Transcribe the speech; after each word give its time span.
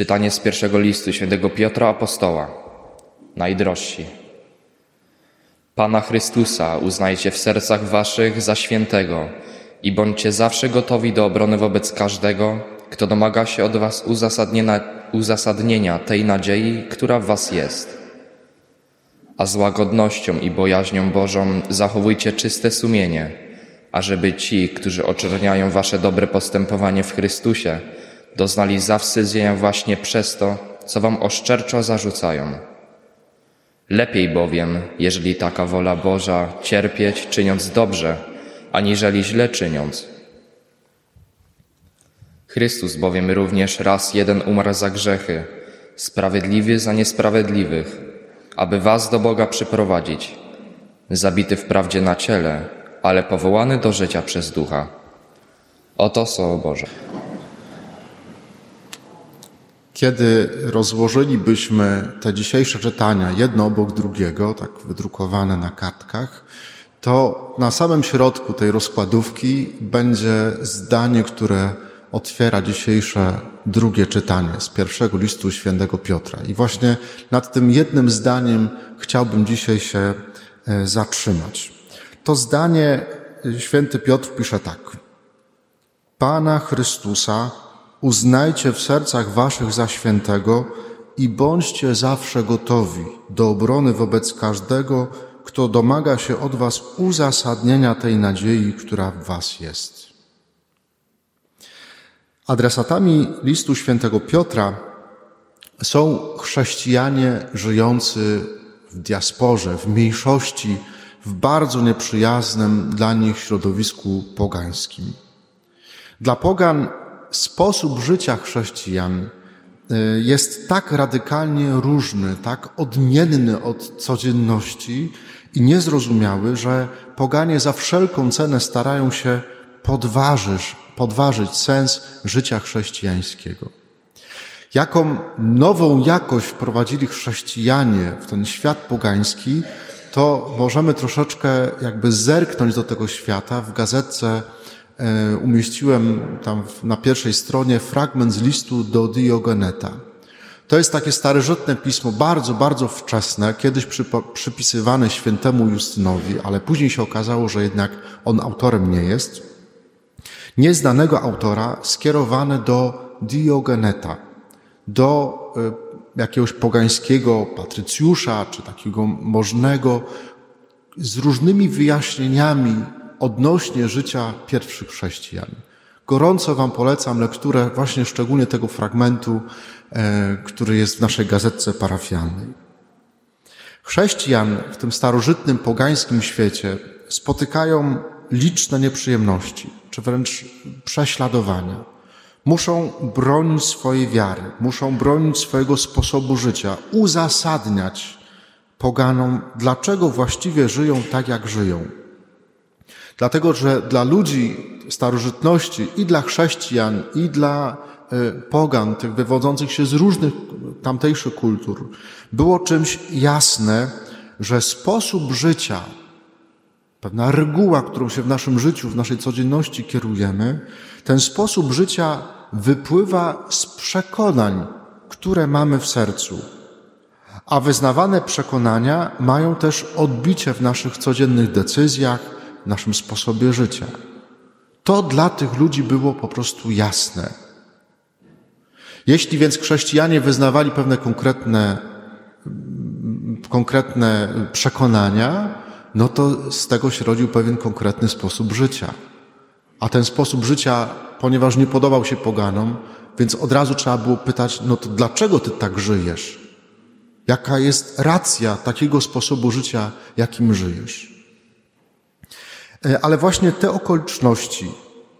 Czytanie 0.00 0.30
z 0.30 0.40
pierwszego 0.40 0.78
listu 0.78 1.12
świętego 1.12 1.50
Piotra 1.50 1.88
Apostoła. 1.88 2.50
Najdrożsi. 3.36 4.06
Pana 5.74 6.00
Chrystusa 6.00 6.78
uznajcie 6.78 7.30
w 7.30 7.38
sercach 7.38 7.84
waszych 7.84 8.42
za 8.42 8.54
świętego 8.54 9.28
i 9.82 9.92
bądźcie 9.92 10.32
zawsze 10.32 10.68
gotowi 10.68 11.12
do 11.12 11.24
obrony 11.24 11.58
wobec 11.58 11.92
każdego, 11.92 12.60
kto 12.90 13.06
domaga 13.06 13.46
się 13.46 13.64
od 13.64 13.76
was 13.76 14.04
uzasadnienia, 15.12 15.98
tej 15.98 16.24
nadziei, 16.24 16.84
która 16.90 17.20
w 17.20 17.24
was 17.24 17.52
jest. 17.52 17.98
A 19.36 19.46
z 19.46 19.56
łagodnością 19.56 20.38
i 20.38 20.50
bojaźnią 20.50 21.10
Bożą 21.10 21.60
zachowujcie 21.68 22.32
czyste 22.32 22.70
sumienie, 22.70 23.30
ażeby 23.92 24.32
ci, 24.32 24.68
którzy 24.68 25.06
oczerniają 25.06 25.70
wasze 25.70 25.98
dobre 25.98 26.26
postępowanie 26.26 27.02
w 27.02 27.14
Chrystusie, 27.14 27.80
doznali 28.36 28.80
zawstydzenia 28.80 29.54
właśnie 29.56 29.96
przez 29.96 30.36
to, 30.36 30.58
co 30.86 31.00
wam 31.00 31.22
oszczerczo 31.22 31.82
zarzucają. 31.82 32.52
Lepiej 33.90 34.28
bowiem, 34.28 34.82
jeżeli 34.98 35.34
taka 35.34 35.66
wola 35.66 35.96
Boża, 35.96 36.52
cierpieć, 36.62 37.26
czyniąc 37.26 37.70
dobrze, 37.70 38.16
aniżeli 38.72 39.24
źle 39.24 39.48
czyniąc. 39.48 40.08
Chrystus 42.46 42.96
bowiem 42.96 43.30
również 43.30 43.80
raz 43.80 44.14
jeden 44.14 44.42
umarł 44.46 44.74
za 44.74 44.90
grzechy, 44.90 45.44
sprawiedliwy 45.96 46.78
za 46.78 46.92
niesprawiedliwych, 46.92 48.00
aby 48.56 48.80
was 48.80 49.10
do 49.10 49.18
Boga 49.18 49.46
przyprowadzić, 49.46 50.34
zabity 51.10 51.56
wprawdzie 51.56 52.00
na 52.00 52.16
ciele, 52.16 52.64
ale 53.02 53.22
powołany 53.22 53.78
do 53.78 53.92
życia 53.92 54.22
przez 54.22 54.50
ducha. 54.50 54.88
Oto 55.98 56.26
Słowo 56.26 56.58
Boże. 56.58 56.86
Kiedy 60.00 60.50
rozłożylibyśmy 60.62 62.12
te 62.20 62.34
dzisiejsze 62.34 62.78
czytania 62.78 63.30
jedno 63.30 63.66
obok 63.66 63.92
drugiego, 63.92 64.54
tak 64.54 64.70
wydrukowane 64.84 65.56
na 65.56 65.70
kartkach, 65.70 66.44
to 67.00 67.54
na 67.58 67.70
samym 67.70 68.02
środku 68.02 68.52
tej 68.52 68.70
rozkładówki 68.70 69.72
będzie 69.80 70.52
zdanie, 70.60 71.22
które 71.22 71.74
otwiera 72.12 72.62
dzisiejsze 72.62 73.40
drugie 73.66 74.06
czytanie 74.06 74.52
z 74.58 74.68
pierwszego 74.68 75.18
listu 75.18 75.50
świętego 75.50 75.98
Piotra. 75.98 76.38
I 76.48 76.54
właśnie 76.54 76.96
nad 77.30 77.52
tym 77.52 77.70
jednym 77.70 78.10
zdaniem 78.10 78.68
chciałbym 78.98 79.46
dzisiaj 79.46 79.80
się 79.80 80.14
e, 80.66 80.86
zatrzymać. 80.86 81.72
To 82.24 82.36
zdanie 82.36 83.06
e, 83.44 83.60
święty 83.60 83.98
Piotr 83.98 84.28
pisze 84.36 84.60
tak. 84.60 84.80
Pana 86.18 86.58
Chrystusa 86.58 87.50
uznajcie 88.00 88.72
w 88.72 88.80
sercach 88.80 89.30
waszych 89.30 89.72
za 89.72 89.88
świętego 89.88 90.64
i 91.16 91.28
bądźcie 91.28 91.94
zawsze 91.94 92.42
gotowi 92.42 93.04
do 93.30 93.50
obrony 93.50 93.92
wobec 93.92 94.34
każdego, 94.34 95.08
kto 95.44 95.68
domaga 95.68 96.18
się 96.18 96.40
od 96.40 96.54
was 96.54 96.82
uzasadnienia 96.96 97.94
tej 97.94 98.16
nadziei, 98.16 98.72
która 98.72 99.10
w 99.10 99.24
was 99.24 99.60
jest. 99.60 100.06
Adresatami 102.46 103.28
listu 103.42 103.74
świętego 103.74 104.20
Piotra 104.20 104.76
są 105.82 106.18
chrześcijanie 106.38 107.46
żyjący 107.54 108.46
w 108.90 108.98
diasporze, 108.98 109.78
w 109.78 109.86
mniejszości, 109.86 110.76
w 111.26 111.32
bardzo 111.32 111.80
nieprzyjaznym 111.80 112.90
dla 112.90 113.14
nich 113.14 113.38
środowisku 113.38 114.24
pogańskim. 114.36 115.12
Dla 116.20 116.36
pogan 116.36 116.88
sposób 117.30 117.98
życia 117.98 118.36
chrześcijan 118.36 119.28
y, 119.90 120.20
jest 120.22 120.68
tak 120.68 120.92
radykalnie 120.92 121.72
różny, 121.72 122.36
tak 122.42 122.68
odmienny 122.76 123.62
od 123.62 124.02
codzienności 124.02 125.12
i 125.54 125.60
niezrozumiały, 125.60 126.56
że 126.56 126.88
poganie 127.16 127.60
za 127.60 127.72
wszelką 127.72 128.30
cenę 128.30 128.60
starają 128.60 129.10
się 129.10 129.40
podważyć, 129.82 130.76
podważyć 130.96 131.50
sens 131.50 132.02
życia 132.24 132.58
chrześcijańskiego. 132.58 133.70
Jaką 134.74 135.16
nową 135.38 136.04
jakość 136.04 136.46
wprowadzili 136.46 137.06
chrześcijanie 137.06 138.12
w 138.20 138.26
ten 138.26 138.44
świat 138.44 138.78
pogański, 138.78 139.62
to 140.12 140.54
możemy 140.58 140.94
troszeczkę 140.94 141.48
jakby 141.82 142.12
zerknąć 142.12 142.74
do 142.74 142.82
tego 142.82 143.08
świata 143.08 143.60
w 143.60 143.72
gazetce 143.72 144.42
umieściłem 145.42 146.20
tam 146.42 146.62
na 146.82 146.96
pierwszej 146.96 147.32
stronie 147.32 147.78
fragment 147.78 148.32
z 148.32 148.42
listu 148.42 148.84
do 148.84 149.08
Diogeneta. 149.08 149.90
To 150.68 150.78
jest 150.78 150.92
takie 150.92 151.12
starożytne 151.12 151.76
pismo, 151.76 152.12
bardzo, 152.12 152.54
bardzo 152.54 152.88
wczesne, 152.88 153.54
kiedyś 153.58 153.86
przypisywane 154.32 155.10
świętemu 155.10 155.68
Justynowi, 155.68 156.40
ale 156.44 156.60
później 156.60 156.90
się 156.90 157.02
okazało, 157.02 157.48
że 157.48 157.62
jednak 157.62 157.90
on 158.24 158.40
autorem 158.40 158.90
nie 158.90 159.02
jest. 159.02 159.42
Nieznanego 160.58 161.22
autora 161.22 161.76
skierowane 161.82 162.58
do 162.58 163.10
Diogeneta, 163.22 164.16
do 164.88 165.38
e, 166.16 166.20
jakiegoś 166.20 166.52
pogańskiego 166.52 167.46
patrycjusza, 167.56 168.46
czy 168.50 168.62
takiego 168.62 169.06
możnego, 169.06 170.02
z 170.96 171.18
różnymi 171.18 171.68
wyjaśnieniami 171.68 172.74
odnośnie 173.20 173.88
życia 173.88 174.32
pierwszych 174.46 174.88
chrześcijan. 174.88 175.50
Gorąco 176.06 176.54
Wam 176.54 176.70
polecam 176.70 177.20
lekturę 177.20 177.70
właśnie 177.74 178.04
szczególnie 178.04 178.46
tego 178.46 178.68
fragmentu, 178.68 179.40
e, 179.92 180.36
który 180.44 180.76
jest 180.76 180.96
w 180.96 181.00
naszej 181.00 181.26
gazetce 181.26 181.74
parafialnej. 181.74 182.46
Chrześcijan 183.82 184.56
w 184.72 184.76
tym 184.76 184.92
starożytnym, 184.92 185.58
pogańskim 185.58 186.22
świecie 186.22 186.78
spotykają 187.08 187.98
liczne 188.30 188.80
nieprzyjemności, 188.80 189.70
czy 189.90 190.02
wręcz 190.02 190.44
prześladowania. 190.84 191.84
Muszą 192.44 192.92
bronić 193.14 193.64
swojej 193.64 194.08
wiary, 194.08 194.42
muszą 194.60 194.96
bronić 194.96 195.38
swojego 195.38 195.76
sposobu 195.76 196.36
życia, 196.36 196.76
uzasadniać 196.92 198.18
poganom, 198.78 199.40
dlaczego 199.56 200.08
właściwie 200.08 200.68
żyją 200.68 201.02
tak, 201.02 201.28
jak 201.28 201.48
żyją. 201.48 201.99
Dlatego, 203.20 203.52
że 203.52 203.82
dla 203.82 204.04
ludzi 204.04 204.56
starożytności 204.88 205.88
i 205.96 206.06
dla 206.06 206.22
chrześcijan, 206.22 207.02
i 207.14 207.28
dla 207.28 207.76
e, 208.12 208.32
pogan, 208.32 208.94
tych 208.94 209.14
wywodzących 209.14 209.72
się 209.72 209.86
z 209.86 209.92
różnych 209.92 210.32
tamtejszych 210.82 211.34
kultur, 211.34 211.88
było 212.32 212.58
czymś 212.58 212.98
jasne, 213.12 213.90
że 214.40 214.60
sposób 214.60 215.32
życia, 215.32 215.80
pewna 217.00 217.30
reguła, 217.30 217.82
którą 217.82 218.08
się 218.08 218.22
w 218.22 218.28
naszym 218.28 218.58
życiu, 218.58 218.88
w 218.88 218.96
naszej 218.96 219.18
codzienności 219.18 219.84
kierujemy, 219.84 220.66
ten 221.04 221.20
sposób 221.20 221.72
życia 221.72 222.18
wypływa 222.52 223.46
z 223.50 223.66
przekonań, 223.66 224.66
które 225.08 225.46
mamy 225.46 225.78
w 225.78 225.86
sercu. 225.86 226.38
A 227.46 227.60
wyznawane 227.60 228.20
przekonania 228.20 229.10
mają 229.20 229.54
też 229.54 229.86
odbicie 229.96 230.54
w 230.54 230.60
naszych 230.60 230.98
codziennych 230.98 231.52
decyzjach, 231.52 232.39
naszym 232.66 232.94
sposobie 232.94 233.52
życia. 233.52 233.86
To 234.84 235.02
dla 235.02 235.30
tych 235.30 235.58
ludzi 235.58 235.82
było 235.82 236.14
po 236.14 236.28
prostu 236.28 236.70
jasne. 236.70 237.34
Jeśli 239.06 239.38
więc 239.38 239.58
chrześcijanie 239.58 240.20
wyznawali 240.20 240.70
pewne 240.70 240.96
konkretne, 240.96 241.78
konkretne 243.48 244.34
przekonania, 244.52 245.54
no 245.94 246.08
to 246.08 246.52
z 246.52 246.66
tego 246.66 246.90
się 246.90 247.04
rodził 247.04 247.28
pewien 247.28 247.56
konkretny 247.56 248.08
sposób 248.08 248.52
życia. 248.52 248.94
A 249.80 249.88
ten 249.88 250.04
sposób 250.04 250.44
życia, 250.44 250.88
ponieważ 251.18 251.56
nie 251.56 251.66
podobał 251.66 252.04
się 252.04 252.16
poganom, 252.16 252.76
więc 253.18 253.34
od 253.34 253.52
razu 253.52 253.74
trzeba 253.74 253.98
było 253.98 254.16
pytać, 254.16 254.60
no 254.60 254.76
to 254.76 254.88
dlaczego 254.88 255.38
ty 255.38 255.50
tak 255.50 255.78
żyjesz? 255.78 256.38
Jaka 257.26 257.58
jest 257.58 257.98
racja 257.98 258.56
takiego 258.56 259.00
sposobu 259.00 259.50
życia, 259.50 259.90
jakim 260.16 260.54
żyjesz? 260.54 261.09
E, 262.86 263.04
ale 263.04 263.18
właśnie 263.18 263.52
te 263.52 263.70
okoliczności, 263.70 264.72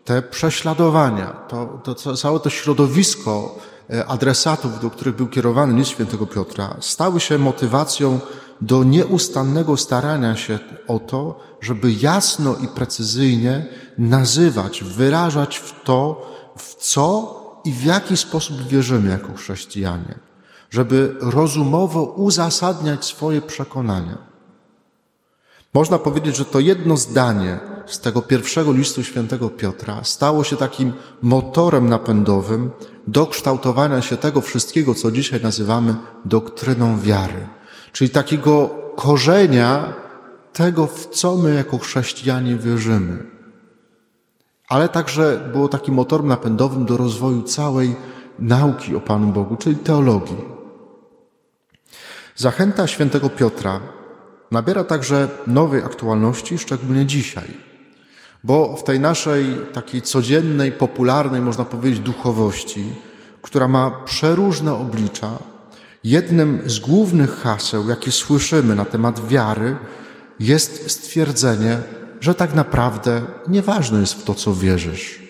te 0.05 0.23
prześladowania, 0.23 1.27
to, 1.27 1.81
to 1.85 2.17
całe 2.17 2.41
to 2.41 2.51
środowisko 2.51 3.59
e, 3.91 4.07
adresatów, 4.07 4.81
do 4.81 4.91
których 4.91 5.17
był 5.17 5.29
kierowany 5.29 5.75
list 5.75 5.91
świętego 5.91 6.27
Piotra, 6.27 6.77
stały 6.81 7.21
się 7.21 7.39
motywacją 7.39 8.21
do 8.61 8.85
nieustannego 8.85 9.77
starania 9.77 10.37
się 10.37 10.59
o 10.89 10.99
to, 10.99 11.41
żeby 11.61 11.93
jasno 11.93 12.57
i 12.57 12.69
precyzyjnie 12.69 13.67
nazywać, 13.99 14.85
wyrażać 14.85 15.59
w 15.59 15.85
to, 15.85 16.31
w 16.57 16.75
co 16.75 17.37
i 17.65 17.73
w 17.73 17.85
jaki 17.85 18.17
sposób 18.17 18.63
wierzymy 18.69 19.11
jako 19.11 19.35
chrześcijanie, 19.35 20.19
żeby 20.71 21.17
rozumowo 21.21 22.03
uzasadniać 22.03 23.05
swoje 23.05 23.43
przekonania. 23.43 24.30
Można 25.75 25.99
powiedzieć, 25.99 26.37
że 26.37 26.45
to 26.45 26.61
jedno 26.61 26.97
zdanie 26.97 27.59
z 27.87 28.01
tego 28.01 28.23
pierwszego 28.23 28.73
listu 28.73 29.05
świętego 29.05 29.51
Piotra 29.51 30.05
stało 30.05 30.45
się 30.45 30.57
takim 30.57 30.93
motorem 31.23 31.89
napędowym 31.89 32.71
do 33.07 33.27
kształtowania 33.27 34.03
się 34.03 34.17
tego 34.17 34.41
wszystkiego, 34.41 34.95
co 34.95 35.11
dzisiaj 35.11 35.43
nazywamy 35.43 35.95
doktryną 36.25 37.01
wiary. 37.01 37.47
Czyli 37.93 38.11
takiego 38.11 38.71
korzenia 38.97 39.95
tego, 40.53 40.87
w 40.87 41.07
co 41.07 41.37
my 41.37 41.55
jako 41.55 41.79
chrześcijanie 41.79 42.57
wierzymy. 42.57 43.27
Ale 44.69 44.89
także 44.89 45.49
było 45.53 45.69
takim 45.69 45.95
motorem 45.95 46.27
napędowym 46.27 46.85
do 46.85 46.97
rozwoju 46.97 47.43
całej 47.43 47.97
nauki 48.39 48.97
o 48.97 49.01
Panu 49.01 49.33
Bogu, 49.33 49.57
czyli 49.57 49.77
teologii. 49.77 50.45
Zachęta 52.37 52.87
świętego 52.87 53.31
Piotra 53.31 53.81
nabiera 54.51 54.85
także 54.85 55.29
nowej 55.47 55.83
aktualności, 55.83 56.59
szczególnie 56.59 57.07
dzisiaj. 57.07 57.49
Bo 58.45 58.77
w 58.77 58.85
tej 58.85 59.01
naszej 59.01 59.57
takiej 59.73 60.03
codziennej, 60.03 60.73
popularnej, 60.73 61.41
można 61.41 61.65
powiedzieć, 61.65 62.01
duchowości, 62.01 62.85
która 63.43 63.69
ma 63.69 63.91
przeróżne 63.91 64.75
oblicza, 64.75 65.39
jednym 66.05 66.63
z 66.67 66.79
głównych 66.79 67.31
haseł, 67.31 67.89
jakie 67.89 68.13
słyszymy 68.13 68.75
na 68.75 68.85
temat 68.85 69.29
wiary, 69.29 69.77
jest 70.41 70.91
stwierdzenie, 70.91 71.79
że 72.21 72.35
tak 72.35 72.55
naprawdę 72.55 73.23
nieważne 73.49 74.01
jest 74.01 74.15
w 74.15 74.25
to, 74.25 74.35
co 74.35 74.55
wierzysz. 74.55 75.21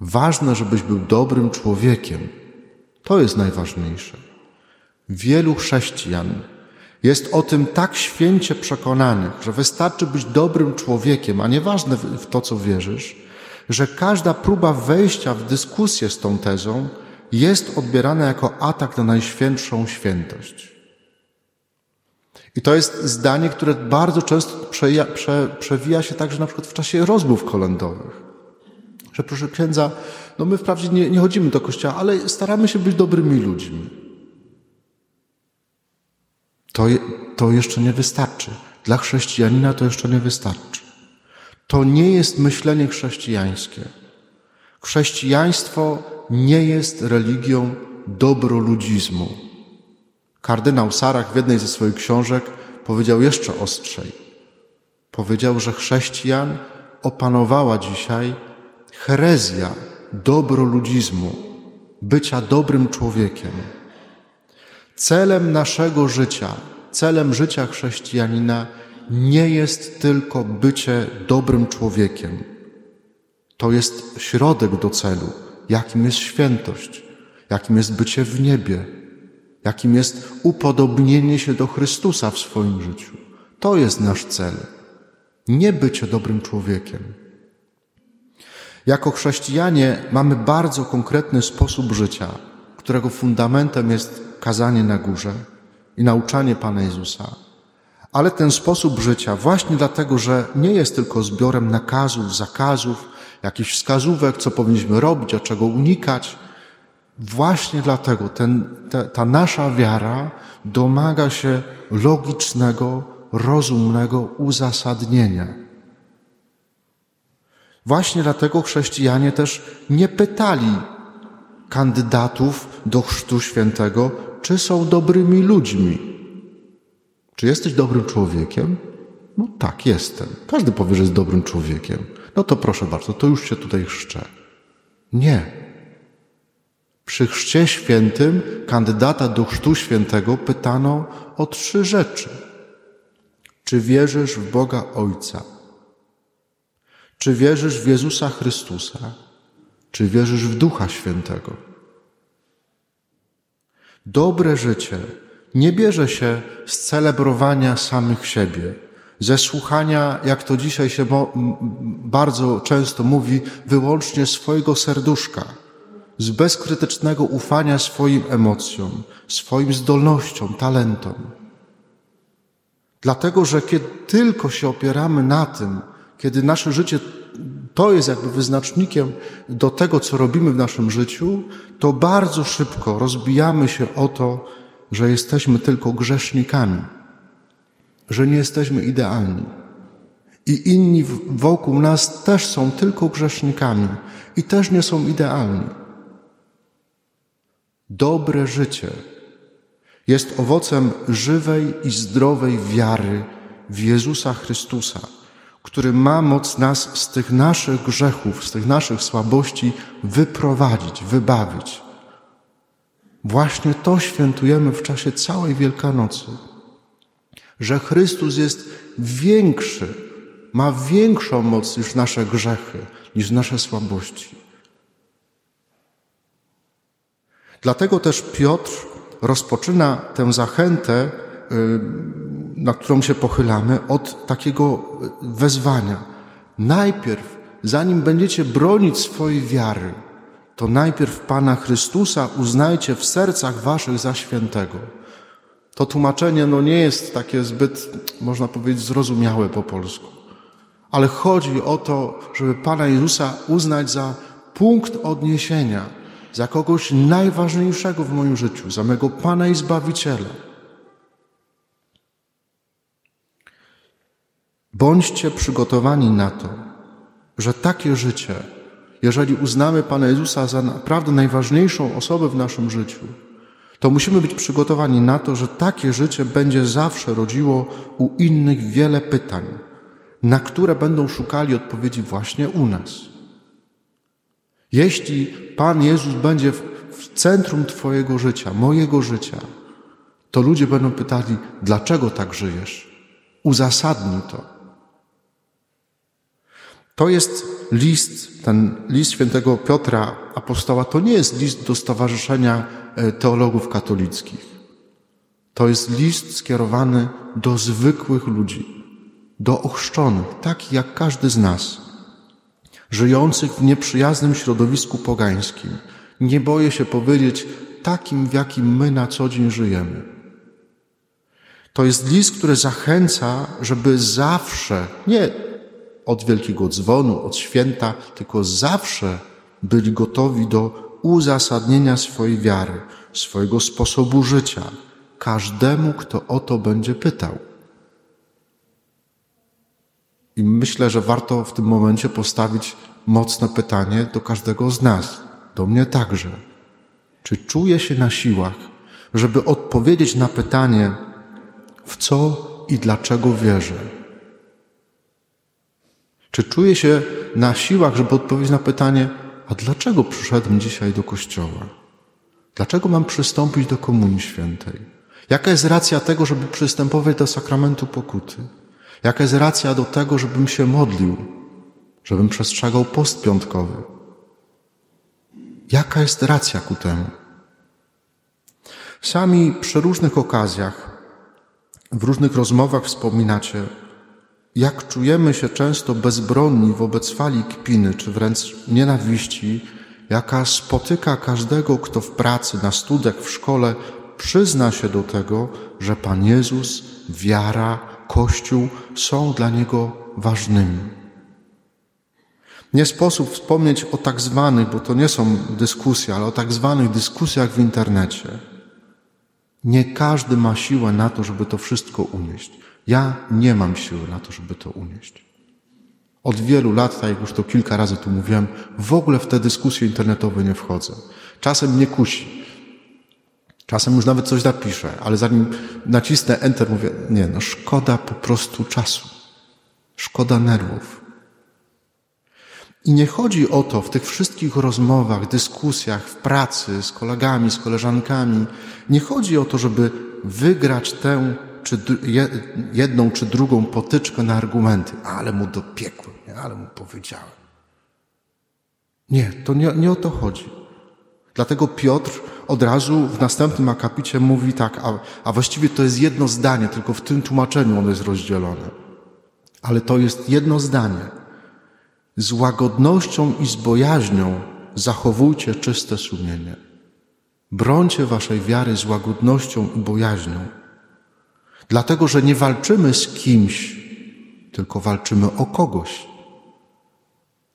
Ważne, 0.00 0.54
żebyś 0.54 0.82
był 0.82 0.98
dobrym 0.98 1.50
człowiekiem. 1.50 2.28
To 3.02 3.20
jest 3.20 3.36
najważniejsze. 3.36 4.16
Wielu 5.08 5.54
chrześcijan 5.54 6.42
jest 7.06 7.34
o 7.34 7.42
tym 7.42 7.66
tak 7.66 7.96
święcie 7.96 8.54
przekonanych, 8.54 9.32
że 9.42 9.52
wystarczy 9.52 10.06
być 10.06 10.24
dobrym 10.24 10.74
człowiekiem, 10.74 11.40
a 11.40 11.48
nieważne 11.48 11.96
w 11.96 12.26
to, 12.26 12.40
co 12.40 12.56
wierzysz, 12.56 13.16
że 13.68 13.86
każda 13.86 14.34
próba 14.34 14.72
wejścia 14.72 15.34
w 15.34 15.42
dyskusję 15.44 16.10
z 16.10 16.18
tą 16.18 16.38
tezą 16.38 16.88
jest 17.32 17.78
odbierana 17.78 18.26
jako 18.26 18.62
atak 18.62 18.98
na 18.98 19.04
najświętszą 19.04 19.86
świętość. 19.86 20.76
I 22.56 22.62
to 22.62 22.74
jest 22.74 23.04
zdanie, 23.04 23.48
które 23.48 23.74
bardzo 23.74 24.22
często 24.22 24.66
przeja, 24.66 25.04
prze, 25.04 25.56
przewija 25.58 26.02
się 26.02 26.14
także 26.14 26.38
na 26.38 26.46
przykład 26.46 26.66
w 26.66 26.72
czasie 26.72 27.06
rozmów 27.06 27.44
kolędowych. 27.44 28.22
Że 29.12 29.22
proszę 29.22 29.48
księdza, 29.48 29.90
no 30.38 30.44
my 30.44 30.58
wprawdzie 30.58 30.88
nie, 30.88 31.10
nie 31.10 31.18
chodzimy 31.18 31.50
do 31.50 31.60
kościoła, 31.60 31.94
ale 31.94 32.28
staramy 32.28 32.68
się 32.68 32.78
być 32.78 32.94
dobrymi 32.94 33.40
ludźmi. 33.40 34.05
To, 36.76 36.84
to 37.36 37.50
jeszcze 37.50 37.80
nie 37.80 37.92
wystarczy. 37.92 38.50
Dla 38.84 38.96
chrześcijanina 38.96 39.74
to 39.74 39.84
jeszcze 39.84 40.08
nie 40.08 40.18
wystarczy. 40.18 40.80
To 41.66 41.84
nie 41.84 42.10
jest 42.10 42.38
myślenie 42.38 42.86
chrześcijańskie. 42.86 43.82
Chrześcijaństwo 44.82 46.02
nie 46.30 46.64
jest 46.64 47.02
religią 47.02 47.74
dobroludzizmu. 48.06 49.28
Kardynał 50.40 50.92
Sarach 50.92 51.32
w 51.32 51.36
jednej 51.36 51.58
ze 51.58 51.68
swoich 51.68 51.94
książek 51.94 52.44
powiedział 52.84 53.22
jeszcze 53.22 53.58
ostrzej. 53.58 54.12
Powiedział, 55.10 55.60
że 55.60 55.72
chrześcijan 55.72 56.58
opanowała 57.02 57.78
dzisiaj 57.78 58.34
herezja 58.92 59.74
dobroludzizmu, 60.12 61.36
bycia 62.02 62.40
dobrym 62.40 62.88
człowiekiem. 62.88 63.52
Celem 64.96 65.52
naszego 65.52 66.08
życia, 66.08 66.54
celem 66.90 67.34
życia 67.34 67.66
chrześcijanina 67.66 68.66
nie 69.10 69.50
jest 69.50 70.00
tylko 70.00 70.44
bycie 70.44 71.06
dobrym 71.28 71.66
człowiekiem. 71.66 72.44
To 73.56 73.72
jest 73.72 74.20
środek 74.20 74.76
do 74.76 74.90
celu, 74.90 75.32
jakim 75.68 76.04
jest 76.04 76.18
świętość, 76.18 77.02
jakim 77.50 77.76
jest 77.76 77.96
bycie 77.96 78.24
w 78.24 78.40
niebie, 78.40 78.84
jakim 79.64 79.94
jest 79.94 80.32
upodobnienie 80.42 81.38
się 81.38 81.54
do 81.54 81.66
Chrystusa 81.66 82.30
w 82.30 82.38
swoim 82.38 82.82
życiu. 82.82 83.16
To 83.60 83.76
jest 83.76 84.00
nasz 84.00 84.24
cel. 84.24 84.54
Nie 85.48 85.72
bycie 85.72 86.06
dobrym 86.06 86.40
człowiekiem. 86.40 87.00
Jako 88.86 89.10
chrześcijanie 89.10 90.02
mamy 90.12 90.36
bardzo 90.36 90.84
konkretny 90.84 91.42
sposób 91.42 91.92
życia, 91.92 92.28
którego 92.86 93.10
fundamentem 93.10 93.90
jest 93.90 94.22
kazanie 94.40 94.84
na 94.84 94.98
górze 94.98 95.32
i 95.96 96.04
nauczanie 96.04 96.54
Pana 96.56 96.82
Jezusa. 96.82 97.24
Ale 98.12 98.30
ten 98.30 98.50
sposób 98.50 98.98
życia, 99.00 99.36
właśnie 99.36 99.76
dlatego, 99.76 100.18
że 100.18 100.44
nie 100.54 100.72
jest 100.72 100.96
tylko 100.96 101.22
zbiorem 101.22 101.70
nakazów, 101.70 102.36
zakazów, 102.36 103.08
jakichś 103.42 103.74
wskazówek, 103.74 104.36
co 104.36 104.50
powinniśmy 104.50 105.00
robić, 105.00 105.34
a 105.34 105.40
czego 105.40 105.64
unikać, 105.64 106.36
właśnie 107.18 107.82
dlatego 107.82 108.28
ten, 108.28 108.76
ta, 108.90 109.04
ta 109.04 109.24
nasza 109.24 109.70
wiara 109.70 110.30
domaga 110.64 111.30
się 111.30 111.62
logicznego, 111.90 113.02
rozumnego 113.32 114.20
uzasadnienia. 114.20 115.46
Właśnie 117.86 118.22
dlatego 118.22 118.62
chrześcijanie 118.62 119.32
też 119.32 119.62
nie 119.90 120.08
pytali 120.08 120.95
kandydatów 121.68 122.82
do 122.86 123.02
Chrztu 123.02 123.40
Świętego, 123.40 124.10
czy 124.42 124.58
są 124.58 124.88
dobrymi 124.88 125.42
ludźmi. 125.42 125.98
Czy 127.36 127.46
jesteś 127.46 127.72
dobrym 127.72 128.04
człowiekiem? 128.04 128.76
No 129.38 129.48
tak, 129.58 129.86
jestem. 129.86 130.28
Każdy 130.46 130.72
powie, 130.72 130.94
że 130.94 131.02
jest 131.02 131.12
dobrym 131.12 131.42
człowiekiem. 131.42 132.06
No 132.36 132.44
to 132.44 132.56
proszę 132.56 132.84
bardzo, 132.84 133.12
to 133.12 133.26
już 133.26 133.48
się 133.48 133.56
tutaj 133.56 133.84
chrzczę. 133.84 134.24
Nie. 135.12 135.66
Przy 137.04 137.26
chrzcie 137.26 137.66
świętym 137.66 138.42
kandydata 138.66 139.28
do 139.28 139.44
chrztu 139.44 139.74
świętego 139.74 140.36
pytano 140.36 141.06
o 141.36 141.46
trzy 141.46 141.84
rzeczy. 141.84 142.28
Czy 143.64 143.80
wierzysz 143.80 144.36
w 144.36 144.50
Boga 144.50 144.84
Ojca? 144.94 145.42
Czy 147.18 147.34
wierzysz 147.34 147.80
w 147.80 147.86
Jezusa 147.86 148.28
Chrystusa? 148.28 149.25
Czy 149.96 150.08
wierzysz 150.08 150.44
w 150.44 150.54
Ducha 150.54 150.88
Świętego? 150.88 151.52
Dobre 154.06 154.56
życie 154.56 154.98
nie 155.54 155.72
bierze 155.72 156.08
się 156.08 156.42
z 156.66 156.78
celebrowania 156.78 157.76
samych 157.76 158.26
siebie, 158.26 158.74
ze 159.20 159.38
słuchania, 159.38 160.20
jak 160.24 160.42
to 160.42 160.56
dzisiaj 160.56 160.90
się 160.90 161.06
bardzo 162.04 162.60
często 162.60 163.02
mówi, 163.02 163.40
wyłącznie 163.66 164.26
swojego 164.26 164.74
serduszka, 164.74 165.44
z 166.18 166.30
bezkrytycznego 166.30 167.24
ufania 167.24 167.78
swoim 167.78 168.22
emocjom, 168.28 169.02
swoim 169.28 169.72
zdolnościom, 169.72 170.54
talentom. 170.54 171.14
Dlatego, 173.00 173.44
że 173.44 173.62
kiedy 173.62 173.84
tylko 174.06 174.50
się 174.50 174.68
opieramy 174.68 175.22
na 175.22 175.46
tym, 175.46 175.80
kiedy 176.18 176.42
nasze 176.42 176.72
życie 176.72 176.98
to 177.76 177.92
jest 177.92 178.08
jakby 178.08 178.30
wyznacznikiem 178.30 179.12
do 179.48 179.70
tego, 179.70 180.00
co 180.00 180.16
robimy 180.16 180.52
w 180.52 180.56
naszym 180.56 180.90
życiu, 180.90 181.42
to 181.78 181.92
bardzo 181.92 182.44
szybko 182.44 182.98
rozbijamy 182.98 183.68
się 183.68 183.94
o 183.94 184.08
to, 184.08 184.44
że 184.92 185.10
jesteśmy 185.10 185.58
tylko 185.58 185.92
grzesznikami, 185.92 186.82
że 188.10 188.26
nie 188.26 188.36
jesteśmy 188.36 188.84
idealni. 188.84 189.44
I 190.46 190.74
inni 190.74 191.04
wokół 191.26 191.80
nas 191.80 192.24
też 192.24 192.46
są 192.46 192.70
tylko 192.70 193.08
grzesznikami 193.08 193.88
i 194.36 194.42
też 194.42 194.70
nie 194.70 194.82
są 194.82 195.06
idealni. 195.08 195.66
Dobre 197.90 198.46
życie 198.46 198.90
jest 200.06 200.40
owocem 200.40 200.90
żywej 201.08 201.74
i 201.84 201.90
zdrowej 201.90 202.58
wiary 202.58 203.24
w 203.70 203.78
Jezusa 203.78 204.34
Chrystusa 204.34 205.15
który 205.66 205.92
ma 205.92 206.22
moc 206.22 206.58
nas 206.58 206.98
z 206.98 207.08
tych 207.08 207.32
naszych 207.32 207.82
grzechów, 207.82 208.44
z 208.44 208.50
tych 208.50 208.66
naszych 208.66 209.02
słabości 209.02 209.72
wyprowadzić, 210.04 211.04
wybawić. 211.04 211.82
Właśnie 213.24 213.74
to 213.74 213.98
świętujemy 213.98 214.72
w 214.72 214.82
czasie 214.82 215.12
całej 215.12 215.54
Wielkanocy. 215.54 216.26
Że 217.60 217.78
Chrystus 217.78 218.36
jest 218.36 218.68
większy, 218.98 219.94
ma 220.52 220.72
większą 220.72 221.42
moc 221.42 221.76
niż 221.76 221.94
nasze 221.94 222.26
grzechy, 222.26 222.86
niż 223.16 223.30
nasze 223.30 223.58
słabości. 223.58 224.36
Dlatego 227.60 228.00
też 228.00 228.22
Piotr 228.22 228.70
rozpoczyna 229.22 229.96
tę 229.96 230.32
zachętę 230.32 231.10
na 232.66 232.74
którą 232.74 233.02
się 233.02 233.14
pochylamy, 233.14 233.78
od 233.88 234.26
takiego 234.26 234.82
wezwania. 235.22 236.04
Najpierw, 236.58 237.36
zanim 237.62 238.02
będziecie 238.02 238.44
bronić 238.44 238.98
swojej 238.98 239.40
wiary, 239.40 239.94
to 240.56 240.68
najpierw 240.68 241.20
Pana 241.20 241.56
Chrystusa 241.56 242.28
uznajcie 242.38 242.94
w 242.94 243.04
sercach 243.04 243.62
waszych 243.62 243.98
za 243.98 244.14
świętego. 244.14 244.78
To 245.74 245.86
tłumaczenie 245.86 246.46
no 246.46 246.62
nie 246.62 246.78
jest 246.78 247.14
takie 247.14 247.44
zbyt, 247.44 247.90
można 248.20 248.48
powiedzieć, 248.48 248.84
zrozumiałe 248.84 249.48
po 249.48 249.62
polsku. 249.62 250.06
Ale 250.90 251.06
chodzi 251.06 251.62
o 251.62 251.78
to, 251.78 252.20
żeby 252.34 252.54
Pana 252.54 252.86
Jezusa 252.86 253.34
uznać 253.48 253.90
za 253.90 254.14
punkt 254.54 254.92
odniesienia, 255.02 255.82
za 256.32 256.46
kogoś 256.46 256.92
najważniejszego 256.92 258.04
w 258.04 258.12
moim 258.12 258.36
życiu, 258.36 258.70
za 258.70 258.84
mego 258.84 259.10
Pana 259.10 259.48
i 259.48 259.54
Zbawiciela. 259.54 260.45
Bądźcie 264.78 265.30
przygotowani 265.30 266.10
na 266.10 266.30
to, 266.30 266.48
że 267.38 267.54
takie 267.54 267.96
życie, 267.96 268.34
jeżeli 269.02 269.34
uznamy 269.34 269.82
Pana 269.82 270.06
Jezusa 270.06 270.46
za 270.46 270.62
naprawdę 270.62 271.12
najważniejszą 271.12 271.96
osobę 271.96 272.28
w 272.28 272.34
naszym 272.36 272.70
życiu, 272.70 273.00
to 273.78 273.90
musimy 273.90 274.20
być 274.20 274.34
przygotowani 274.34 275.00
na 275.00 275.18
to, 275.18 275.36
że 275.36 275.48
takie 275.48 275.92
życie 275.92 276.24
będzie 276.24 276.66
zawsze 276.66 277.14
rodziło 277.14 277.66
u 277.98 278.10
innych 278.18 278.60
wiele 278.60 279.00
pytań, 279.00 279.44
na 280.22 280.40
które 280.40 280.74
będą 280.74 281.08
szukali 281.08 281.54
odpowiedzi 281.54 282.02
właśnie 282.02 282.48
u 282.48 282.66
nas. 282.66 283.00
Jeśli 284.72 285.26
Pan 285.56 285.82
Jezus 285.82 286.14
będzie 286.14 286.52
w 286.92 287.08
centrum 287.14 287.64
Twojego 287.64 288.18
życia, 288.18 288.52
mojego 288.54 289.02
życia, 289.02 289.38
to 290.30 290.40
ludzie 290.42 290.66
będą 290.66 290.90
pytali, 290.90 291.36
dlaczego 291.62 292.10
tak 292.10 292.34
żyjesz? 292.34 292.96
Uzasadnij 293.42 294.20
to. 294.30 294.55
To 296.96 297.08
jest 297.08 297.46
list, 297.72 298.44
ten 298.44 298.74
list 298.88 299.10
świętego 299.10 299.56
Piotra 299.56 300.16
apostoła, 300.34 300.84
to 300.84 301.00
nie 301.00 301.12
jest 301.12 301.40
list 301.40 301.66
do 301.66 301.74
Stowarzyszenia 301.74 302.66
e, 302.96 303.12
Teologów 303.12 303.68
Katolickich. 303.68 304.46
To 305.54 305.68
jest 305.68 305.98
list 305.98 306.36
skierowany 306.36 307.08
do 307.36 307.58
zwykłych 307.58 308.26
ludzi, 308.26 308.84
do 309.40 309.62
ochrzczonych, 309.62 310.26
takich 310.42 310.72
jak 310.72 310.94
każdy 310.94 311.30
z 311.30 311.36
nas, 311.36 311.80
żyjących 312.90 313.52
w 313.52 313.62
nieprzyjaznym 313.62 314.34
środowisku 314.34 314.98
pogańskim. 314.98 315.70
Nie 316.20 316.40
boję 316.40 316.70
się 316.70 316.84
powiedzieć, 316.84 317.46
takim, 317.82 318.26
w 318.26 318.32
jakim 318.32 318.76
my 318.76 318.90
na 318.90 319.06
co 319.06 319.28
dzień 319.28 319.50
żyjemy. 319.50 320.02
To 321.72 321.84
jest 321.84 322.10
list, 322.10 322.38
który 322.38 322.56
zachęca, 322.56 323.46
żeby 323.60 323.98
zawsze, 323.98 324.86
nie 325.06 325.46
od 326.06 326.24
wielkiego 326.24 326.68
dzwonu, 326.68 327.20
od 327.26 327.36
święta, 327.36 327.94
tylko 328.14 328.44
zawsze 328.44 329.18
byli 329.62 329.92
gotowi 329.92 330.46
do 330.46 330.86
uzasadnienia 331.02 331.96
swojej 331.96 332.38
wiary, 332.38 332.80
swojego 333.12 333.60
sposobu 333.60 334.22
życia, 334.22 334.62
każdemu, 335.18 335.92
kto 335.92 336.26
o 336.26 336.40
to 336.40 336.58
będzie 336.58 336.94
pytał. 336.94 337.38
I 340.36 340.42
myślę, 340.42 340.90
że 340.90 341.00
warto 341.00 341.44
w 341.44 341.52
tym 341.52 341.64
momencie 341.64 342.08
postawić 342.08 342.76
mocne 343.06 343.48
pytanie 343.48 344.06
do 344.14 344.20
każdego 344.20 344.70
z 344.70 344.82
nas, 344.82 345.20
do 345.54 345.66
mnie 345.66 345.86
także. 345.86 346.30
Czy 347.22 347.36
czuję 347.36 347.78
się 347.78 347.94
na 347.94 348.10
siłach, 348.10 348.54
żeby 349.14 349.44
odpowiedzieć 349.44 350.14
na 350.14 350.28
pytanie, 350.28 350.92
w 351.84 351.96
co 351.96 352.46
i 352.68 352.78
dlaczego 352.78 353.34
wierzę? 353.34 353.74
Czy 356.36 356.44
czuję 356.44 356.76
się 356.76 357.02
na 357.36 357.54
siłach, 357.54 357.96
żeby 357.96 358.10
odpowiedzieć 358.10 358.50
na 358.50 358.58
pytanie, 358.58 359.08
a 359.48 359.54
dlaczego 359.54 360.04
przyszedłem 360.04 360.60
dzisiaj 360.60 360.92
do 360.92 361.02
kościoła? 361.02 361.66
Dlaczego 362.54 362.88
mam 362.88 363.04
przystąpić 363.04 363.66
do 363.66 363.78
Komunii 363.78 364.20
Świętej? 364.20 364.80
Jaka 365.30 365.50
jest 365.50 365.64
racja 365.64 366.00
tego, 366.00 366.26
żeby 366.26 366.46
przystępować 366.46 367.16
do 367.16 367.26
sakramentu 367.26 367.86
pokuty? 367.86 368.36
Jaka 369.02 369.24
jest 369.24 369.34
racja 369.34 369.74
do 369.74 369.84
tego, 369.84 370.18
żebym 370.18 370.48
się 370.48 370.66
modlił, 370.66 371.16
żebym 372.04 372.28
przestrzegał 372.28 372.84
post 372.84 373.22
piątkowy? 373.22 373.82
Jaka 375.72 376.00
jest 376.00 376.22
racja 376.22 376.60
ku 376.60 376.74
temu? 376.74 377.04
Sami 379.02 379.54
przy 379.60 379.80
różnych 379.80 380.18
okazjach, 380.18 380.98
w 381.92 382.04
różnych 382.04 382.36
rozmowach 382.36 382.84
wspominacie, 382.84 383.62
jak 384.56 384.88
czujemy 384.88 385.34
się 385.34 385.48
często 385.48 385.94
bezbronni 385.94 386.72
wobec 386.72 387.10
fali 387.10 387.44
kpiny 387.44 387.94
czy 387.94 388.12
wręcz 388.12 388.56
nienawiści, 388.68 389.64
jaka 390.10 390.44
spotyka 390.44 391.16
każdego, 391.16 391.78
kto 391.78 392.00
w 392.00 392.10
pracy, 392.10 392.58
na 392.62 392.70
studiach, 392.70 393.16
w 393.16 393.30
szkole 393.30 393.74
przyzna 394.16 394.70
się 394.70 394.88
do 394.88 395.02
tego, 395.02 395.48
że 395.80 395.96
Pan 395.96 396.24
Jezus, 396.24 396.82
wiara, 397.08 397.78
Kościół 398.08 398.68
są 398.94 399.32
dla 399.32 399.50
Niego 399.50 399.92
ważnymi. 400.16 400.78
Nie 402.74 402.86
sposób 402.86 403.30
wspomnieć 403.32 403.84
o 403.84 403.96
tak 403.96 404.20
zwanych, 404.20 404.70
bo 404.70 404.80
to 404.80 404.94
nie 404.94 405.08
są 405.08 405.36
dyskusje, 405.50 406.14
ale 406.14 406.24
o 406.24 406.32
tak 406.32 406.52
zwanych 406.52 406.90
dyskusjach 406.90 407.50
w 407.50 407.58
internecie. 407.58 408.28
Nie 409.64 409.84
każdy 409.84 410.36
ma 410.36 410.56
siłę 410.56 410.92
na 410.92 411.10
to, 411.10 411.24
żeby 411.24 411.46
to 411.46 411.58
wszystko 411.58 412.02
unieść. 412.02 412.50
Ja 412.86 413.16
nie 413.30 413.54
mam 413.54 413.76
siły 413.76 414.08
na 414.08 414.20
to, 414.20 414.32
żeby 414.32 414.54
to 414.54 414.70
unieść. 414.70 415.24
Od 416.24 416.40
wielu 416.40 416.72
lat, 416.72 417.00
tak 417.00 417.10
jak 417.10 417.20
już 417.20 417.32
to 417.32 417.42
kilka 417.42 417.76
razy 417.76 417.96
tu 417.96 418.10
mówiłem, 418.10 418.46
w 418.78 418.94
ogóle 418.94 419.18
w 419.18 419.26
te 419.26 419.40
dyskusje 419.40 419.88
internetowe 419.88 420.44
nie 420.44 420.54
wchodzę. 420.54 420.92
Czasem 421.40 421.74
mnie 421.74 421.86
kusi. 421.86 422.46
Czasem 423.66 423.96
już 423.96 424.06
nawet 424.06 424.28
coś 424.28 424.44
napiszę, 424.44 424.92
ale 425.00 425.16
zanim 425.16 425.46
nacisnę 425.86 426.40
Enter, 426.40 426.70
mówię, 426.70 426.90
nie, 427.10 427.26
no 427.26 427.40
szkoda 427.40 427.98
po 427.98 428.14
prostu 428.14 428.64
czasu. 428.64 429.08
Szkoda 429.96 430.38
nerwów. 430.38 431.00
I 432.84 432.92
nie 432.92 433.06
chodzi 433.06 433.50
o 433.50 433.62
to 433.62 433.82
w 433.82 433.90
tych 433.90 434.06
wszystkich 434.06 434.56
rozmowach, 434.56 435.28
dyskusjach, 435.28 436.08
w 436.08 436.14
pracy 436.16 436.82
z 436.82 436.92
kolegami, 436.92 437.50
z 437.50 437.58
koleżankami, 437.58 438.46
nie 438.90 439.00
chodzi 439.00 439.38
o 439.38 439.44
to, 439.44 439.58
żeby 439.58 439.90
wygrać 440.24 440.92
tę 440.92 441.34
czy 441.66 441.78
jedną 442.72 443.10
czy 443.10 443.26
drugą 443.26 443.64
potyczkę 443.64 444.22
na 444.22 444.34
argumenty, 444.34 444.92
ale 445.04 445.32
mu 445.32 445.46
dopiekłem, 445.46 446.16
ale 446.42 446.54
mu 446.54 446.66
powiedziałem. 446.74 447.36
Nie, 449.08 449.32
to 449.44 449.54
nie, 449.54 449.72
nie 449.76 449.90
o 449.90 449.96
to 449.96 450.10
chodzi. 450.10 450.50
Dlatego 451.34 451.68
Piotr 451.68 452.10
od 452.48 452.62
razu 452.62 453.08
w 453.08 453.20
następnym 453.20 453.68
akapicie 453.68 454.20
mówi 454.20 454.52
tak, 454.52 454.78
a, 454.82 454.98
a 455.24 455.32
właściwie 455.32 455.68
to 455.68 455.82
jest 455.82 456.00
jedno 456.00 456.28
zdanie, 456.28 456.68
tylko 456.68 456.94
w 456.94 457.00
tym 457.00 457.22
tłumaczeniu 457.22 457.78
ono 457.78 457.90
jest 457.90 458.02
rozdzielone. 458.02 458.70
Ale 459.62 459.80
to 459.80 459.98
jest 459.98 460.30
jedno 460.30 460.60
zdanie. 460.60 461.04
Z 462.16 462.32
łagodnością 462.32 463.32
i 463.40 463.46
z 463.46 463.56
bojaźnią 463.56 464.40
zachowujcie 464.74 465.54
czyste 465.54 465.98
sumienie. 465.98 466.56
Brońcie 467.52 468.06
waszej 468.06 468.40
wiary 468.40 468.76
z 468.76 468.84
łagodnością 468.84 469.68
i 469.76 469.78
bojaźnią. 469.78 470.55
Dlatego, 471.68 472.08
że 472.08 472.22
nie 472.22 472.34
walczymy 472.34 472.94
z 472.94 473.08
kimś, 473.08 473.76
tylko 474.52 474.80
walczymy 474.80 475.26
o 475.26 475.46
kogoś. 475.46 476.06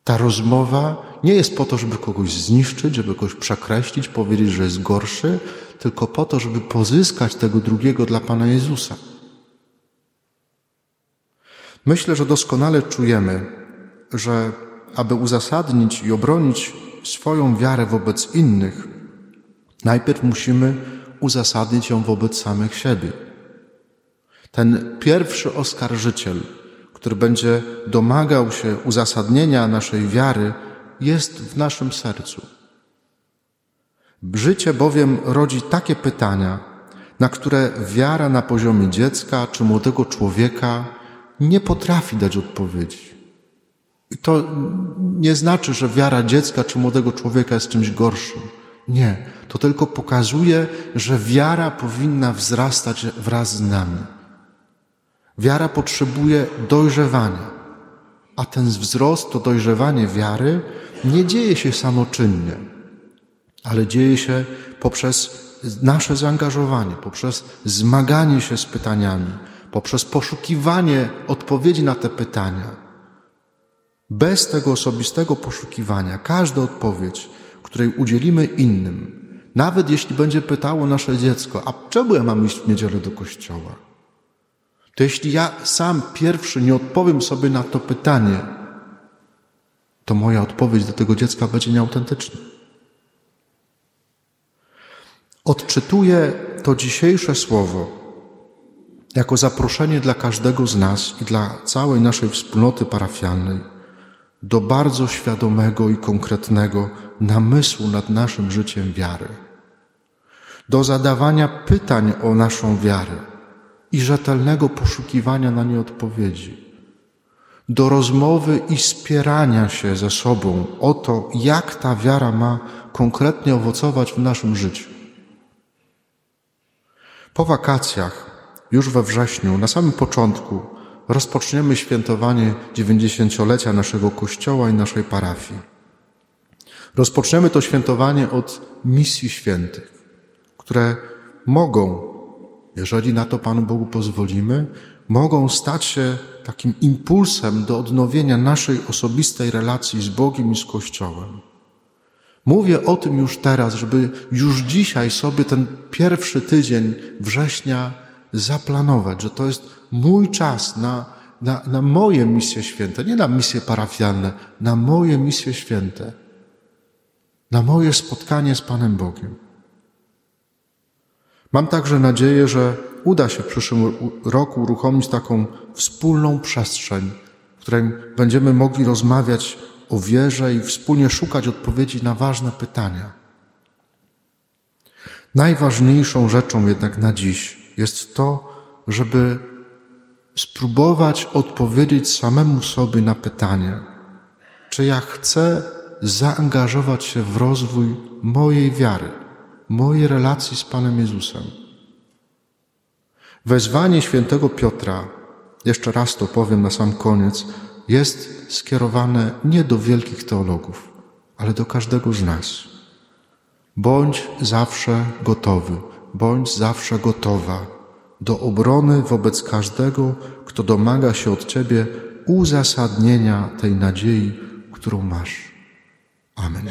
Ta 0.04 0.18
rozmowa 0.18 1.12
nie 1.24 1.34
jest 1.34 1.58
po 1.58 1.66
to, 1.66 1.78
żeby 1.78 1.98
kogoś 1.98 2.34
zniszczyć, 2.34 2.96
żeby 2.96 3.16
kogoś 3.16 3.36
przekreślić, 3.36 4.08
powiedzieć, 4.08 4.50
że 4.50 4.64
jest 4.64 4.82
gorszy, 4.82 5.40
tylko 5.80 6.08
po 6.08 6.26
to, 6.26 6.40
żeby 6.40 6.62
pozyskać 6.62 7.36
tego 7.36 7.60
drugiego 7.60 8.06
dla 8.06 8.20
Pana 8.20 8.48
Jezusa. 8.48 8.96
Myślę, 11.86 12.16
że 12.16 12.26
doskonale 12.26 12.82
czujemy, 12.82 13.46
że 14.14 14.52
aby 14.96 15.16
uzasadnić 15.16 16.04
i 16.04 16.12
obronić 16.12 16.74
swoją 17.04 17.58
wiarę 17.58 17.86
wobec 17.86 18.36
innych, 18.36 18.88
najpierw 19.86 20.24
musimy 20.24 20.76
uzasadnić 21.20 21.90
ją 21.90 22.04
wobec 22.04 22.42
samych 22.42 22.76
siebie. 22.76 23.31
Ten 24.52 24.98
pierwszy 25.00 25.54
oskarżyciel, 25.54 26.40
który 26.94 27.16
będzie 27.16 27.64
domagał 27.88 28.52
się 28.52 28.76
uzasadnienia 28.86 29.68
naszej 29.68 30.08
wiary, 30.08 30.54
jest 31.02 31.42
w 31.42 31.58
naszym 31.58 31.94
sercu. 31.94 32.42
Życie 34.34 34.74
bowiem 34.74 35.18
rodzi 35.26 35.62
takie 35.62 35.96
pytania, 35.96 36.60
na 37.20 37.30
które 37.30 37.72
wiara 37.88 38.30
na 38.30 38.42
poziomie 38.42 38.90
dziecka 38.90 39.48
czy 39.52 39.64
młodego 39.64 40.06
człowieka 40.06 40.86
nie 41.40 41.60
potrafi 41.60 42.16
dać 42.18 42.38
odpowiedzi. 42.38 43.12
I 44.12 44.18
to 44.18 44.44
nie 45.00 45.36
znaczy, 45.36 45.74
że 45.74 45.90
wiara 45.90 46.24
dziecka 46.24 46.64
czy 46.64 46.80
młodego 46.80 47.12
człowieka 47.12 47.56
jest 47.56 47.70
czymś 47.70 47.92
gorszym. 47.92 48.42
Nie, 48.88 49.26
to 49.48 49.58
tylko 49.58 49.88
pokazuje, 49.88 50.68
że 50.96 51.18
wiara 51.20 51.72
powinna 51.72 52.34
wzrastać 52.34 53.06
wraz 53.18 53.56
z 53.56 53.62
nami. 53.62 53.98
Wiara 55.42 55.70
potrzebuje 55.70 56.48
dojrzewania, 56.70 57.52
a 58.36 58.46
ten 58.46 58.66
wzrost, 58.66 59.32
to 59.32 59.40
dojrzewanie 59.40 60.08
wiary 60.08 60.62
nie 61.04 61.26
dzieje 61.26 61.56
się 61.56 61.72
samoczynnie, 61.72 62.56
ale 63.64 63.88
dzieje 63.88 64.18
się 64.18 64.46
poprzez 64.80 65.18
nasze 65.82 66.16
zaangażowanie, 66.16 66.96
poprzez 66.96 67.44
zmaganie 67.66 68.42
się 68.42 68.58
z 68.58 68.66
pytaniami, 68.66 69.34
poprzez 69.72 70.06
poszukiwanie 70.06 71.10
odpowiedzi 71.28 71.84
na 71.84 71.96
te 71.96 72.10
pytania. 72.10 72.76
Bez 74.10 74.48
tego 74.48 74.72
osobistego 74.72 75.36
poszukiwania 75.36 76.18
każda 76.18 76.62
odpowiedź, 76.62 77.30
której 77.64 77.90
udzielimy 77.98 78.46
innym, 78.46 79.22
nawet 79.56 79.90
jeśli 79.90 80.16
będzie 80.16 80.42
pytało 80.42 80.88
nasze 80.88 81.18
dziecko, 81.18 81.62
a 81.66 81.74
czemu 81.90 82.16
ja 82.16 82.24
mam 82.24 82.46
iść 82.46 82.60
w 82.60 82.68
niedzielę 82.68 82.98
do 83.00 83.12
kościoła? 83.12 83.91
To 85.02 85.06
jeśli 85.06 85.32
ja 85.32 85.52
sam 85.64 86.02
pierwszy 86.14 86.62
nie 86.62 86.76
odpowiem 86.76 87.22
sobie 87.22 87.50
na 87.50 87.64
to 87.64 87.80
pytanie, 87.80 88.40
to 90.06 90.16
moja 90.16 90.42
odpowiedź 90.42 90.86
do 90.86 90.94
tego 90.94 91.16
dziecka 91.16 91.48
będzie 91.48 91.72
nieautentyczna. 91.72 92.40
Odczytuję 95.46 96.34
to 96.64 96.76
dzisiejsze 96.76 97.36
słowo 97.36 97.92
jako 99.16 99.38
zaproszenie 99.38 100.00
dla 100.00 100.14
każdego 100.14 100.68
z 100.68 100.76
nas 100.76 101.16
i 101.22 101.26
dla 101.26 101.58
całej 101.66 102.02
naszej 102.02 102.30
wspólnoty 102.30 102.86
parafialnej 102.86 103.60
do 104.44 104.62
bardzo 104.62 105.08
świadomego 105.08 105.90
i 105.90 105.98
konkretnego 105.98 106.90
namysłu 107.22 107.88
nad 107.88 108.10
naszym 108.10 108.52
życiem 108.52 108.94
wiary, 108.94 109.28
do 110.70 110.84
zadawania 110.84 111.48
pytań 111.48 112.14
o 112.24 112.36
naszą 112.36 112.78
wiarę 112.78 113.31
i 113.92 114.02
rzetelnego 114.02 114.70
poszukiwania 114.70 115.52
na 115.52 115.64
nie 115.64 115.80
odpowiedzi, 115.80 116.72
do 117.70 117.90
rozmowy 117.90 118.62
i 118.70 118.78
spierania 118.78 119.70
się 119.70 119.96
ze 119.96 120.10
sobą 120.10 120.66
o 120.80 120.94
to, 120.94 121.30
jak 121.36 121.76
ta 121.76 121.96
wiara 121.96 122.32
ma 122.32 122.60
konkretnie 122.94 123.56
owocować 123.56 124.14
w 124.14 124.18
naszym 124.18 124.56
życiu. 124.56 124.90
Po 127.34 127.46
wakacjach, 127.46 128.32
już 128.72 128.90
we 128.90 129.04
wrześniu, 129.04 129.58
na 129.58 129.68
samym 129.68 129.92
początku, 129.92 130.62
rozpoczniemy 131.08 131.76
świętowanie 131.76 132.54
dziewięćdziesięciolecia 132.74 133.74
naszego 133.74 134.12
kościoła 134.12 134.70
i 134.70 134.74
naszej 134.74 135.04
parafii. 135.04 135.60
Rozpoczniemy 136.96 137.50
to 137.50 137.62
świętowanie 137.62 138.30
od 138.30 138.62
misji 138.86 139.30
świętych, 139.30 140.04
które 140.58 140.96
mogą, 141.46 142.11
jeżeli 142.76 143.14
na 143.14 143.26
to 143.26 143.40
Panu 143.40 143.62
Bogu 143.62 143.86
pozwolimy, 143.86 144.66
mogą 145.08 145.50
stać 145.50 145.86
się 145.86 146.18
takim 146.44 146.74
impulsem 146.82 147.66
do 147.66 147.80
odnowienia 147.80 148.38
naszej 148.38 148.80
osobistej 148.90 149.52
relacji 149.52 150.02
z 150.02 150.10
Bogiem 150.10 150.52
i 150.52 150.56
z 150.56 150.66
Kościołem. 150.66 151.42
Mówię 152.46 152.86
o 152.86 152.98
tym 152.98 153.18
już 153.18 153.38
teraz, 153.38 153.74
żeby 153.74 154.10
już 154.32 154.60
dzisiaj 154.60 155.12
sobie 155.12 155.46
ten 155.46 155.68
pierwszy 155.92 156.42
tydzień 156.42 156.94
września 157.20 157.94
zaplanować, 158.34 159.22
że 159.22 159.30
to 159.30 159.46
jest 159.46 159.64
mój 159.92 160.30
czas 160.30 160.78
na, 160.78 161.06
na, 161.42 161.62
na 161.68 161.82
moje 161.82 162.26
misje 162.26 162.64
święte, 162.64 163.04
nie 163.04 163.16
na 163.16 163.28
misje 163.28 163.62
parafialne, 163.62 164.34
na 164.62 164.76
moje 164.76 165.18
misje 165.18 165.54
święte, 165.54 166.14
na 167.52 167.62
moje 167.62 167.94
spotkanie 167.94 168.56
z 168.56 168.62
Panem 168.62 168.96
Bogiem. 168.96 169.51
Mam 171.52 171.68
także 171.68 172.00
nadzieję, 172.00 172.48
że 172.48 172.76
uda 173.04 173.30
się 173.30 173.44
w 173.44 173.48
przyszłym 173.48 173.94
roku 174.26 174.62
uruchomić 174.62 175.08
taką 175.08 175.46
wspólną 175.74 176.40
przestrzeń, 176.40 177.12
w 177.58 177.62
której 177.62 177.84
będziemy 178.18 178.54
mogli 178.54 178.86
rozmawiać 178.86 179.58
o 179.90 180.00
wierze 180.00 180.54
i 180.54 180.60
wspólnie 180.60 181.10
szukać 181.10 181.48
odpowiedzi 181.48 182.04
na 182.04 182.16
ważne 182.16 182.52
pytania. 182.52 183.12
Najważniejszą 185.36 186.30
rzeczą 186.30 186.68
jednak 186.68 186.98
na 186.98 187.14
dziś 187.14 187.58
jest 187.78 188.16
to, 188.16 188.54
żeby 188.88 189.40
spróbować 190.36 191.26
odpowiedzieć 191.26 192.18
samemu 192.18 192.62
sobie 192.62 193.02
na 193.02 193.16
pytanie, 193.16 193.80
czy 194.70 194.86
ja 194.86 195.00
chcę 195.00 195.64
zaangażować 196.02 197.04
się 197.04 197.24
w 197.24 197.38
rozwój 197.38 197.96
mojej 198.22 198.72
wiary, 198.72 199.10
mojej 199.72 200.08
relacji 200.08 200.58
z 200.58 200.64
Panem 200.64 201.00
Jezusem. 201.00 201.44
Wezwanie 203.46 204.02
świętego 204.02 204.50
Piotra, 204.50 205.08
jeszcze 205.66 205.92
raz 205.92 206.16
to 206.16 206.28
powiem 206.28 206.62
na 206.62 206.70
sam 206.70 206.94
koniec, 206.94 207.46
jest 207.88 208.46
skierowane 208.50 209.32
nie 209.46 209.64
do 209.64 209.78
wielkich 209.78 210.24
teologów, 210.24 210.90
ale 211.38 211.54
do 211.54 211.66
każdego 211.66 212.14
z 212.14 212.24
nas. 212.24 212.64
Bądź 213.78 214.28
zawsze 214.42 215.06
gotowy, 215.24 215.78
bądź 216.14 216.58
zawsze 216.58 217.00
gotowa 217.00 217.68
do 218.22 218.40
obrony 218.40 219.02
wobec 219.02 219.44
każdego, 219.44 220.16
kto 220.46 220.64
domaga 220.64 221.14
się 221.14 221.32
od 221.32 221.46
Ciebie 221.46 221.88
uzasadnienia 222.26 223.50
tej 223.62 223.76
nadziei, 223.76 224.40
którą 224.72 225.02
masz. 225.02 225.52
Amen. 226.36 226.70